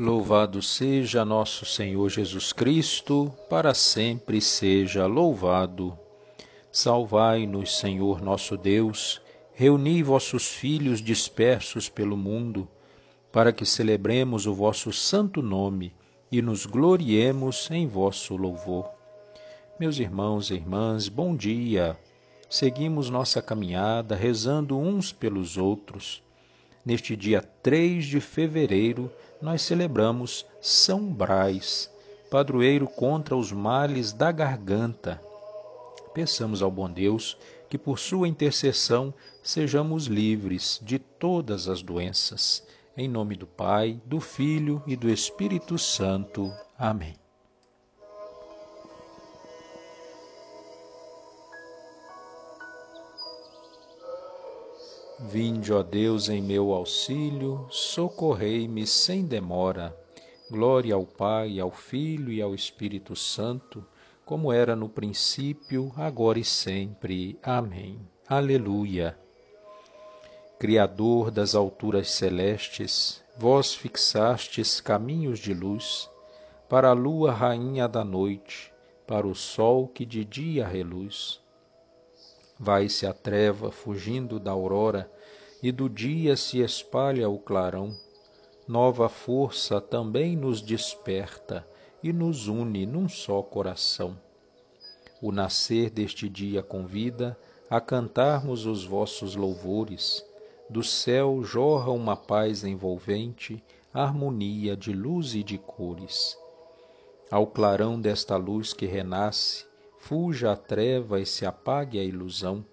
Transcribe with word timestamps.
Louvado 0.00 0.62
seja 0.62 1.24
nosso 1.24 1.66
Senhor 1.66 2.08
Jesus 2.08 2.52
Cristo, 2.52 3.34
para 3.50 3.74
sempre 3.74 4.40
seja 4.40 5.06
louvado. 5.06 5.98
Salvai-nos, 6.70 7.80
Senhor 7.80 8.22
nosso 8.22 8.56
Deus, 8.56 9.20
reuni 9.52 10.00
vossos 10.04 10.46
filhos 10.46 11.02
dispersos 11.02 11.88
pelo 11.88 12.16
mundo, 12.16 12.68
para 13.32 13.52
que 13.52 13.66
celebremos 13.66 14.46
o 14.46 14.54
vosso 14.54 14.92
santo 14.92 15.42
nome 15.42 15.92
e 16.30 16.40
nos 16.40 16.64
gloriemos 16.64 17.68
em 17.68 17.88
vosso 17.88 18.36
louvor. 18.36 18.88
Meus 19.80 19.98
irmãos 19.98 20.48
e 20.50 20.54
irmãs, 20.54 21.08
bom 21.08 21.34
dia. 21.34 21.98
Seguimos 22.48 23.10
nossa 23.10 23.42
caminhada 23.42 24.14
rezando 24.14 24.78
uns 24.78 25.12
pelos 25.12 25.56
outros. 25.56 26.22
Neste 26.84 27.16
dia 27.16 27.42
3 27.62 28.04
de 28.04 28.20
fevereiro, 28.20 29.10
nós 29.40 29.62
celebramos 29.62 30.46
São 30.60 31.12
Brás, 31.12 31.90
padroeiro 32.30 32.86
contra 32.86 33.36
os 33.36 33.52
males 33.52 34.12
da 34.12 34.32
garganta. 34.32 35.20
Peçamos 36.14 36.62
ao 36.62 36.70
bom 36.70 36.90
Deus 36.90 37.36
que, 37.68 37.78
por 37.78 37.98
sua 37.98 38.26
intercessão, 38.26 39.12
sejamos 39.42 40.06
livres 40.06 40.80
de 40.82 40.98
todas 40.98 41.68
as 41.68 41.82
doenças. 41.82 42.66
Em 42.96 43.08
nome 43.08 43.36
do 43.36 43.46
Pai, 43.46 44.00
do 44.04 44.18
Filho 44.18 44.82
e 44.86 44.96
do 44.96 45.08
Espírito 45.08 45.78
Santo. 45.78 46.52
Amém. 46.76 47.14
Vinde, 55.20 55.72
ó 55.72 55.82
Deus, 55.82 56.28
em 56.28 56.40
meu 56.40 56.72
auxílio, 56.72 57.66
socorrei-me 57.70 58.86
sem 58.86 59.26
demora. 59.26 59.96
Glória 60.48 60.94
ao 60.94 61.04
Pai, 61.04 61.58
ao 61.58 61.72
Filho 61.72 62.30
e 62.30 62.40
ao 62.40 62.54
Espírito 62.54 63.16
Santo, 63.16 63.84
como 64.24 64.52
era 64.52 64.76
no 64.76 64.88
princípio, 64.88 65.92
agora 65.96 66.38
e 66.38 66.44
sempre. 66.44 67.36
Amém. 67.42 67.98
Aleluia. 68.28 69.18
Criador 70.56 71.32
das 71.32 71.56
alturas 71.56 72.10
celestes, 72.10 73.20
vós 73.36 73.74
fixastes 73.74 74.80
caminhos 74.80 75.40
de 75.40 75.52
luz, 75.52 76.08
para 76.68 76.90
a 76.90 76.94
lua 76.94 77.32
rainha 77.32 77.88
da 77.88 78.04
noite, 78.04 78.72
para 79.04 79.26
o 79.26 79.34
sol 79.34 79.88
que 79.88 80.06
de 80.06 80.24
dia 80.24 80.64
reluz 80.64 81.40
Vai-se 82.58 83.06
a 83.06 83.12
treva 83.12 83.70
fugindo 83.70 84.40
da 84.40 84.50
aurora, 84.50 85.10
e 85.62 85.70
do 85.70 85.88
dia 85.88 86.36
se 86.36 86.60
espalha 86.60 87.28
o 87.28 87.38
clarão. 87.38 87.96
Nova 88.66 89.08
força 89.08 89.80
também 89.80 90.36
nos 90.36 90.60
desperta 90.60 91.66
e 92.02 92.12
nos 92.12 92.48
une 92.48 92.86
num 92.86 93.08
só 93.08 93.42
coração. 93.42 94.18
O 95.20 95.32
nascer 95.32 95.90
deste 95.90 96.28
dia 96.28 96.62
convida 96.62 97.38
a 97.68 97.80
cantarmos 97.80 98.66
os 98.66 98.84
vossos 98.84 99.34
louvores. 99.34 100.24
Do 100.70 100.82
céu 100.82 101.42
jorra 101.42 101.90
uma 101.90 102.16
paz 102.16 102.62
envolvente, 102.62 103.62
harmonia 103.92 104.76
de 104.76 104.92
luz 104.92 105.34
e 105.34 105.42
de 105.42 105.58
cores. 105.58 106.36
Ao 107.30 107.46
clarão 107.46 108.00
desta 108.00 108.36
luz 108.36 108.72
que 108.72 108.86
renasce, 108.86 109.66
fuja 109.98 110.52
a 110.52 110.56
treva 110.56 111.20
e 111.20 111.26
se 111.26 111.44
apague 111.44 111.98
a 111.98 112.04
ilusão. 112.04 112.64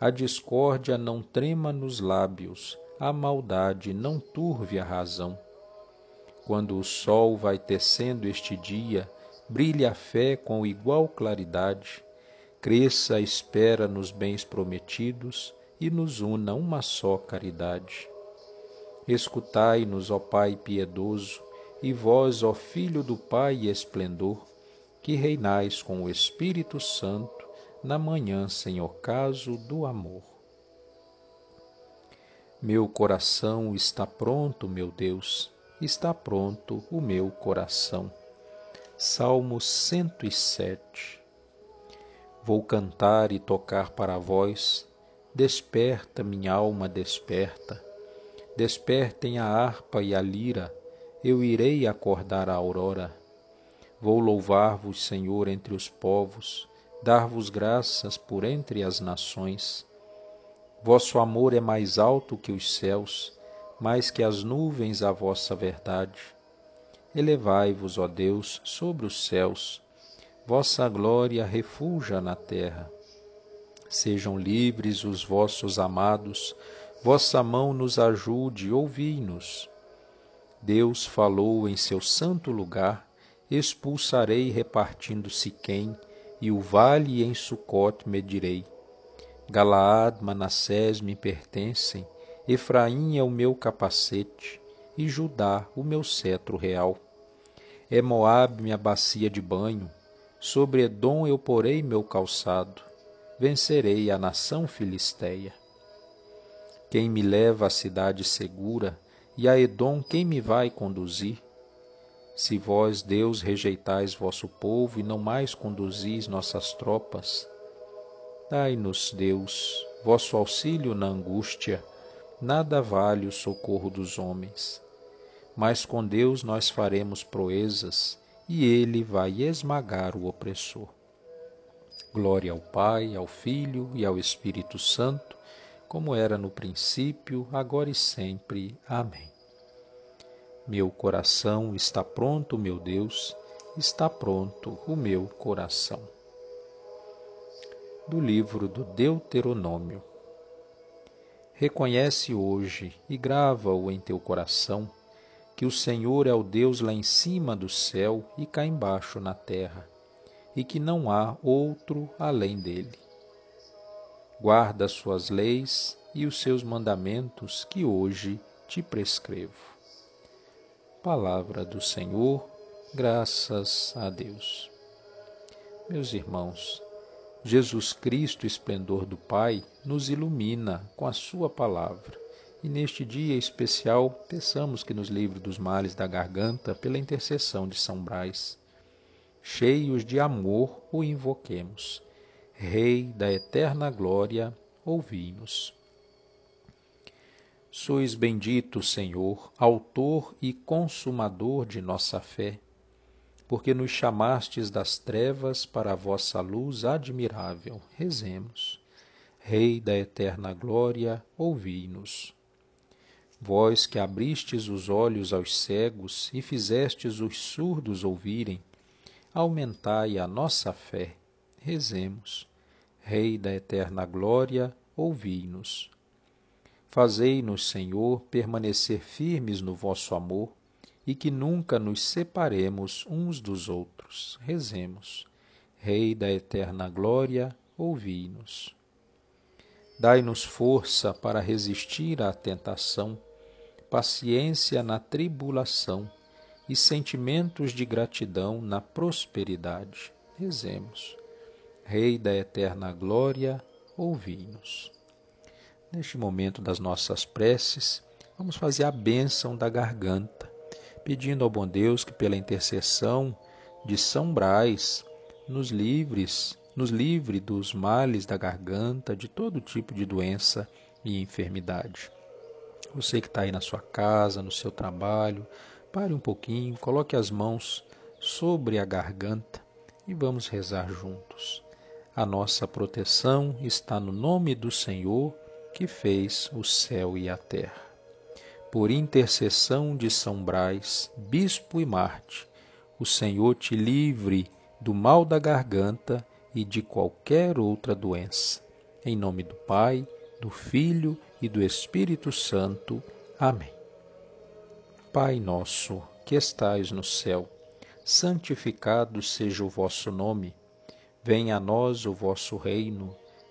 A 0.00 0.10
discórdia 0.10 0.98
não 0.98 1.22
trema 1.22 1.72
nos 1.72 2.00
lábios, 2.00 2.78
a 2.98 3.12
maldade 3.12 3.94
não 3.94 4.18
turve 4.18 4.78
a 4.78 4.84
razão. 4.84 5.38
Quando 6.46 6.78
o 6.78 6.84
sol 6.84 7.36
vai 7.36 7.58
tecendo 7.58 8.28
este 8.28 8.56
dia, 8.56 9.10
brilhe 9.48 9.86
a 9.86 9.94
fé 9.94 10.36
com 10.36 10.66
igual 10.66 11.08
claridade, 11.08 12.04
cresça 12.60 13.16
a 13.16 13.20
espera 13.20 13.86
nos 13.86 14.10
bens 14.10 14.44
prometidos 14.44 15.54
e 15.80 15.90
nos 15.90 16.20
una 16.20 16.54
uma 16.54 16.82
só 16.82 17.16
caridade. 17.16 18.08
Escutai-nos, 19.06 20.10
ó 20.10 20.18
Pai 20.18 20.56
piedoso, 20.56 21.42
e 21.82 21.92
vós, 21.92 22.42
ó 22.42 22.54
Filho 22.54 23.02
do 23.02 23.16
Pai 23.16 23.66
esplendor, 23.66 24.42
que 25.04 25.16
reinais 25.16 25.82
com 25.82 26.02
o 26.02 26.08
Espírito 26.08 26.80
Santo 26.80 27.46
na 27.82 27.98
manhã 27.98 28.48
sem 28.48 28.80
ocaso 28.80 29.58
do 29.58 29.84
amor. 29.84 30.22
Meu 32.62 32.88
coração 32.88 33.74
está 33.74 34.06
pronto, 34.06 34.66
meu 34.66 34.90
Deus, 34.90 35.52
está 35.78 36.14
pronto 36.14 36.82
o 36.90 37.02
meu 37.02 37.30
coração. 37.30 38.10
Salmo 38.96 39.60
107 39.60 41.20
Vou 42.42 42.62
cantar 42.62 43.30
e 43.30 43.38
tocar 43.38 43.90
para 43.90 44.16
vós, 44.16 44.88
desperta, 45.34 46.24
minha 46.24 46.54
alma, 46.54 46.88
desperta. 46.88 47.78
Despertem 48.56 49.38
a 49.38 49.44
harpa 49.44 50.02
e 50.02 50.14
a 50.14 50.22
lira, 50.22 50.74
eu 51.22 51.44
irei 51.44 51.86
acordar 51.86 52.48
a 52.48 52.54
aurora 52.54 53.23
Vou 54.04 54.20
louvar-vos, 54.20 55.02
Senhor, 55.02 55.48
entre 55.48 55.72
os 55.72 55.88
povos, 55.88 56.68
dar-vos 57.02 57.48
graças 57.48 58.18
por 58.18 58.44
entre 58.44 58.82
as 58.82 59.00
nações. 59.00 59.86
Vosso 60.82 61.18
amor 61.18 61.54
é 61.54 61.60
mais 61.60 61.98
alto 61.98 62.36
que 62.36 62.52
os 62.52 62.76
céus, 62.76 63.32
mais 63.80 64.10
que 64.10 64.22
as 64.22 64.44
nuvens 64.44 65.02
a 65.02 65.10
vossa 65.10 65.56
verdade. 65.56 66.20
Elevai-vos, 67.16 67.96
ó 67.96 68.06
Deus, 68.06 68.60
sobre 68.62 69.06
os 69.06 69.26
céus, 69.26 69.82
vossa 70.46 70.86
glória 70.86 71.42
refulja 71.42 72.20
na 72.20 72.36
terra. 72.36 72.92
Sejam 73.88 74.36
livres 74.36 75.02
os 75.02 75.24
vossos 75.24 75.78
amados, 75.78 76.54
vossa 77.02 77.42
mão 77.42 77.72
nos 77.72 77.98
ajude, 77.98 78.70
ouvi-nos. 78.70 79.66
Deus 80.60 81.06
falou 81.06 81.66
em 81.66 81.74
seu 81.74 82.02
santo 82.02 82.50
lugar, 82.50 83.13
expulsarei 83.56 84.50
repartindo 84.50 85.30
Siquém, 85.30 85.96
e 86.40 86.50
o 86.50 86.60
vale 86.60 87.22
em 87.22 87.34
Sucote 87.34 88.08
medirei. 88.08 88.64
Galaad, 89.50 90.22
Manassés 90.22 91.00
me 91.00 91.14
pertencem, 91.14 92.06
Efraim 92.46 93.16
é 93.16 93.22
o 93.22 93.30
meu 93.30 93.54
capacete, 93.54 94.60
e 94.96 95.08
Judá 95.08 95.66
o 95.74 95.82
meu 95.82 96.04
cetro 96.04 96.56
real. 96.56 96.98
É 97.90 98.00
Moabe 98.02 98.62
minha 98.62 98.76
bacia 98.76 99.30
de 99.30 99.40
banho, 99.40 99.90
sobre 100.40 100.82
Edom 100.82 101.26
eu 101.26 101.38
porei 101.38 101.82
meu 101.82 102.02
calçado, 102.02 102.82
vencerei 103.38 104.10
a 104.10 104.18
nação 104.18 104.66
filisteia. 104.66 105.54
Quem 106.90 107.08
me 107.08 107.22
leva 107.22 107.66
à 107.66 107.70
cidade 107.70 108.24
segura, 108.24 108.98
e 109.36 109.48
a 109.48 109.58
Edom 109.58 110.02
quem 110.02 110.24
me 110.24 110.40
vai 110.40 110.70
conduzir? 110.70 111.42
Se 112.34 112.58
vós, 112.58 113.00
Deus, 113.00 113.40
rejeitais 113.40 114.12
vosso 114.12 114.48
povo 114.48 114.98
e 114.98 115.02
não 115.02 115.18
mais 115.18 115.54
conduzis 115.54 116.26
nossas 116.26 116.72
tropas, 116.72 117.48
dai-nos, 118.50 119.12
Deus, 119.12 119.86
vosso 120.04 120.36
auxílio 120.36 120.94
na 120.94 121.06
angústia, 121.06 121.82
nada 122.40 122.82
vale 122.82 123.26
o 123.26 123.32
socorro 123.32 123.88
dos 123.88 124.18
homens. 124.18 124.82
Mas 125.56 125.86
com 125.86 126.04
Deus 126.04 126.42
nós 126.42 126.68
faremos 126.68 127.22
proezas, 127.22 128.18
e 128.48 128.64
Ele 128.64 129.04
vai 129.04 129.42
esmagar 129.42 130.16
o 130.16 130.26
opressor. 130.26 130.88
Glória 132.12 132.50
ao 132.50 132.58
Pai, 132.58 133.14
ao 133.14 133.26
Filho 133.26 133.90
e 133.94 134.04
ao 134.04 134.18
Espírito 134.18 134.78
Santo, 134.78 135.36
como 135.88 136.14
era 136.14 136.36
no 136.36 136.50
princípio, 136.50 137.48
agora 137.52 137.88
e 137.88 137.94
sempre. 137.94 138.76
Amém. 138.88 139.33
Meu 140.66 140.90
coração 140.90 141.74
está 141.74 142.02
pronto, 142.02 142.56
meu 142.56 142.78
Deus, 142.78 143.36
está 143.76 144.08
pronto 144.08 144.78
o 144.86 144.96
meu 144.96 145.26
coração. 145.26 146.00
Do 148.08 148.18
livro 148.18 148.66
do 148.66 148.82
Deuteronômio. 148.82 150.02
Reconhece 151.52 152.32
hoje 152.32 152.98
e 153.10 153.18
grava-o 153.18 153.90
em 153.90 154.00
teu 154.00 154.18
coração 154.18 154.88
que 155.54 155.66
o 155.66 155.70
Senhor 155.70 156.26
é 156.26 156.32
o 156.32 156.42
Deus 156.42 156.80
lá 156.80 156.94
em 156.94 157.02
cima 157.02 157.54
do 157.54 157.68
céu 157.68 158.24
e 158.38 158.46
cá 158.46 158.64
embaixo 158.64 159.20
na 159.20 159.34
terra, 159.34 159.86
e 160.56 160.64
que 160.64 160.80
não 160.80 161.10
há 161.10 161.36
outro 161.42 162.08
além 162.18 162.58
dele. 162.58 162.98
Guarda 164.40 164.86
as 164.86 164.92
suas 164.92 165.28
leis 165.28 165.98
e 166.14 166.24
os 166.24 166.40
seus 166.40 166.62
mandamentos 166.62 167.66
que 167.66 167.84
hoje 167.84 168.40
te 168.66 168.82
prescrevo. 168.82 169.73
Palavra 171.04 171.66
do 171.66 171.82
Senhor, 171.82 172.48
graças 172.94 173.92
a 173.94 174.08
Deus. 174.08 174.70
Meus 175.86 176.14
irmãos, 176.14 176.82
Jesus 177.44 177.92
Cristo, 177.92 178.46
esplendor 178.46 179.04
do 179.04 179.14
Pai, 179.14 179.62
nos 179.84 180.08
ilumina 180.08 180.90
com 180.96 181.06
a 181.06 181.12
Sua 181.12 181.50
palavra 181.50 182.18
E 182.62 182.70
neste 182.70 183.04
dia 183.04 183.36
especial, 183.36 184.08
peçamos 184.30 184.82
que 184.82 184.94
nos 184.94 185.08
livre 185.08 185.38
dos 185.38 185.58
males 185.58 185.94
da 185.94 186.06
garganta 186.06 186.74
pela 186.74 186.96
intercessão 186.96 187.68
de 187.68 187.78
São 187.78 188.02
Brás. 188.02 188.58
Cheios 189.42 190.06
de 190.06 190.18
amor, 190.18 190.80
o 190.90 191.04
invoquemos. 191.04 192.02
Rei 192.54 193.12
da 193.14 193.30
eterna 193.30 193.90
glória, 193.90 194.56
ouvi-nos. 194.86 195.74
Sois 197.76 198.14
bendito, 198.14 198.80
Senhor, 198.84 199.52
autor 199.58 200.32
e 200.40 200.52
consumador 200.52 201.66
de 201.66 201.82
nossa 201.82 202.20
fé, 202.20 202.60
porque 203.48 203.74
nos 203.74 203.90
chamastes 203.90 204.70
das 204.70 204.96
trevas 204.96 205.66
para 205.66 205.90
a 205.90 205.96
vossa 205.96 206.40
luz 206.40 206.84
admirável. 206.84 207.82
Rezemos. 207.96 208.80
Rei 209.40 209.80
da 209.80 209.92
eterna 209.98 210.54
glória, 210.54 211.20
ouvi-nos. 211.36 212.32
Vós 213.40 213.86
que 213.86 213.98
abristes 213.98 214.68
os 214.68 214.88
olhos 214.88 215.32
aos 215.32 215.58
cegos 215.58 216.30
e 216.32 216.40
fizestes 216.40 217.18
os 217.18 217.36
surdos 217.36 218.04
ouvirem, 218.04 218.62
aumentai 219.34 220.16
a 220.16 220.28
nossa 220.28 220.72
fé. 220.72 221.16
Rezemos. 221.58 222.46
Rei 223.00 223.36
da 223.36 223.52
eterna 223.52 224.06
glória, 224.06 224.72
ouvi-nos. 224.96 225.90
Fazei-nos, 226.94 227.68
Senhor, 227.70 228.20
permanecer 228.30 229.00
firmes 229.00 229.60
no 229.60 229.74
vosso 229.74 230.14
amor 230.14 230.52
e 231.04 231.12
que 231.12 231.28
nunca 231.28 231.76
nos 231.76 232.00
separemos 232.00 233.04
uns 233.10 233.40
dos 233.40 233.68
outros. 233.68 234.38
Rezemos. 234.40 235.26
Rei 235.76 236.14
da 236.14 236.30
eterna 236.30 236.88
glória, 236.88 237.52
ouvi-nos. 237.76 238.76
Dai-nos 239.98 240.44
força 240.44 241.12
para 241.12 241.40
resistir 241.40 242.22
à 242.22 242.32
tentação 242.32 243.18
paciência 243.90 244.80
na 244.80 245.00
tribulação 245.00 246.08
e 246.68 246.76
sentimentos 246.76 247.72
de 247.72 247.84
gratidão 247.84 248.62
na 248.62 248.80
prosperidade. 248.80 250.12
Rezemos. 250.38 251.16
Rei 251.84 252.16
da 252.18 252.32
eterna 252.32 252.92
glória, 252.92 253.60
ouvi-nos. 253.96 254.93
Neste 255.94 256.18
momento 256.18 256.60
das 256.60 256.80
nossas 256.80 257.24
preces, 257.24 258.02
vamos 258.36 258.56
fazer 258.56 258.82
a 258.82 258.90
bênção 258.90 259.56
da 259.56 259.68
garganta, 259.68 260.50
pedindo 261.04 261.44
ao 261.44 261.50
bom 261.50 261.68
Deus 261.68 262.02
que 262.02 262.12
pela 262.12 262.34
intercessão 262.34 263.36
de 263.84 263.96
São 263.96 264.34
Brás 264.34 265.04
nos 265.48 265.68
livres, 265.68 266.58
nos 266.74 266.90
livre 266.90 267.38
dos 267.38 267.72
males 267.72 268.26
da 268.26 268.36
garganta, 268.36 269.14
de 269.14 269.28
todo 269.28 269.60
tipo 269.60 269.94
de 269.94 270.04
doença 270.04 270.68
e 271.04 271.22
enfermidade. 271.22 272.10
Você 272.92 273.20
que 273.20 273.28
está 273.28 273.42
aí 273.42 273.52
na 273.52 273.60
sua 273.60 273.80
casa, 273.80 274.42
no 274.42 274.50
seu 274.50 274.72
trabalho, 274.72 275.46
pare 275.92 276.12
um 276.12 276.18
pouquinho, 276.18 276.76
coloque 276.76 277.14
as 277.14 277.30
mãos 277.30 277.84
sobre 278.18 278.80
a 278.80 278.84
garganta 278.84 279.60
e 280.08 280.12
vamos 280.14 280.48
rezar 280.48 280.90
juntos. 280.90 281.62
A 282.16 282.26
nossa 282.26 282.66
proteção 282.66 283.56
está 283.60 284.00
no 284.00 284.10
nome 284.10 284.56
do 284.56 284.72
Senhor 284.72 285.43
que 285.74 285.88
fez 285.88 286.48
o 286.52 286.62
céu 286.62 287.18
e 287.18 287.28
a 287.28 287.36
terra. 287.36 287.82
Por 288.70 288.90
intercessão 288.90 289.96
de 289.96 290.08
São 290.08 290.42
Brás, 290.42 291.10
Bispo 291.16 291.80
e 291.80 291.84
Marte, 291.84 292.48
o 292.98 293.04
Senhor 293.04 293.56
te 293.56 293.74
livre 293.74 294.48
do 294.80 294.94
mal 294.94 295.24
da 295.24 295.38
garganta 295.38 296.24
e 296.54 296.64
de 296.64 296.80
qualquer 296.80 297.58
outra 297.58 297.94
doença. 297.94 298.62
Em 299.04 299.16
nome 299.16 299.42
do 299.42 299.54
Pai, 299.54 300.06
do 300.40 300.48
Filho 300.48 301.18
e 301.42 301.48
do 301.48 301.60
Espírito 301.60 302.30
Santo. 302.30 303.02
Amém. 303.38 303.72
Pai 305.12 305.40
nosso, 305.40 306.02
que 306.24 306.36
estais 306.36 306.92
no 306.92 307.02
céu, 307.02 307.48
santificado 308.04 309.20
seja 309.20 309.64
o 309.64 309.68
vosso 309.68 310.10
nome. 310.12 310.54
Venha 311.22 311.56
a 311.56 311.60
nós 311.60 312.06
o 312.06 312.12
vosso 312.12 312.56
reino. 312.56 313.16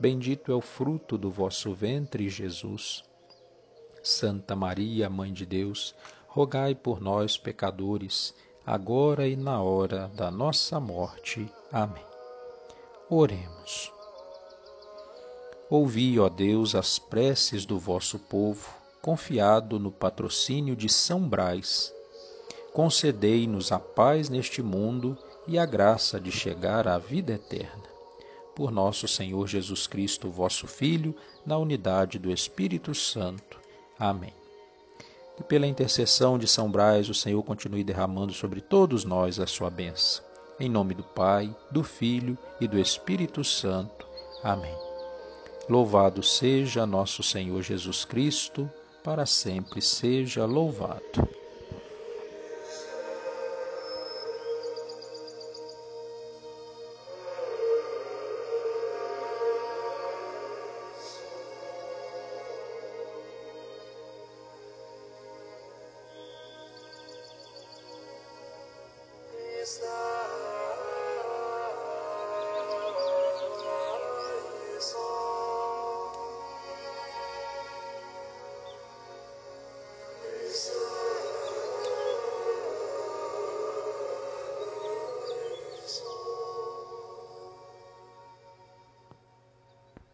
bendito 0.00 0.52
é 0.52 0.54
o 0.54 0.60
fruto 0.60 1.18
do 1.18 1.30
vosso 1.30 1.72
ventre, 1.74 2.28
Jesus. 2.28 3.04
Santa 4.02 4.54
Maria, 4.54 5.10
Mãe 5.10 5.32
de 5.32 5.44
Deus, 5.44 5.94
rogai 6.26 6.74
por 6.74 7.00
nós, 7.00 7.36
pecadores, 7.36 8.34
agora 8.64 9.26
e 9.26 9.36
na 9.36 9.62
hora 9.62 10.08
da 10.14 10.30
nossa 10.30 10.78
morte. 10.78 11.50
Amém. 11.72 12.04
Oremos. 13.10 13.92
Ouvi, 15.70 16.18
ó 16.18 16.28
Deus, 16.28 16.74
as 16.74 16.98
preces 16.98 17.66
do 17.66 17.78
vosso 17.78 18.18
povo, 18.18 18.72
confiado 19.02 19.78
no 19.78 19.90
patrocínio 19.90 20.74
de 20.74 20.88
São 20.88 21.28
Brás. 21.28 21.92
Concedei-nos 22.72 23.72
a 23.72 23.78
paz 23.78 24.28
neste 24.28 24.62
mundo 24.62 25.16
e 25.46 25.58
a 25.58 25.66
graça 25.66 26.20
de 26.20 26.30
chegar 26.30 26.86
à 26.86 26.98
vida 26.98 27.32
eterna. 27.32 27.97
Por 28.58 28.72
nosso 28.72 29.06
Senhor 29.06 29.46
Jesus 29.46 29.86
Cristo, 29.86 30.28
vosso 30.28 30.66
Filho, 30.66 31.14
na 31.46 31.56
unidade 31.56 32.18
do 32.18 32.28
Espírito 32.28 32.92
Santo. 32.92 33.56
Amém. 33.96 34.34
E 35.38 35.44
pela 35.44 35.64
intercessão 35.64 36.36
de 36.36 36.48
São 36.48 36.68
Brás, 36.68 37.08
o 37.08 37.14
Senhor 37.14 37.40
continue 37.44 37.84
derramando 37.84 38.32
sobre 38.32 38.60
todos 38.60 39.04
nós 39.04 39.38
a 39.38 39.46
sua 39.46 39.70
bênção. 39.70 40.24
Em 40.58 40.68
nome 40.68 40.92
do 40.92 41.04
Pai, 41.04 41.54
do 41.70 41.84
Filho 41.84 42.36
e 42.60 42.66
do 42.66 42.80
Espírito 42.80 43.44
Santo. 43.44 44.04
Amém. 44.42 44.76
Louvado 45.68 46.20
seja 46.20 46.84
nosso 46.84 47.22
Senhor 47.22 47.62
Jesus 47.62 48.04
Cristo, 48.04 48.68
para 49.04 49.24
sempre 49.24 49.80
seja 49.80 50.44
louvado. 50.44 51.28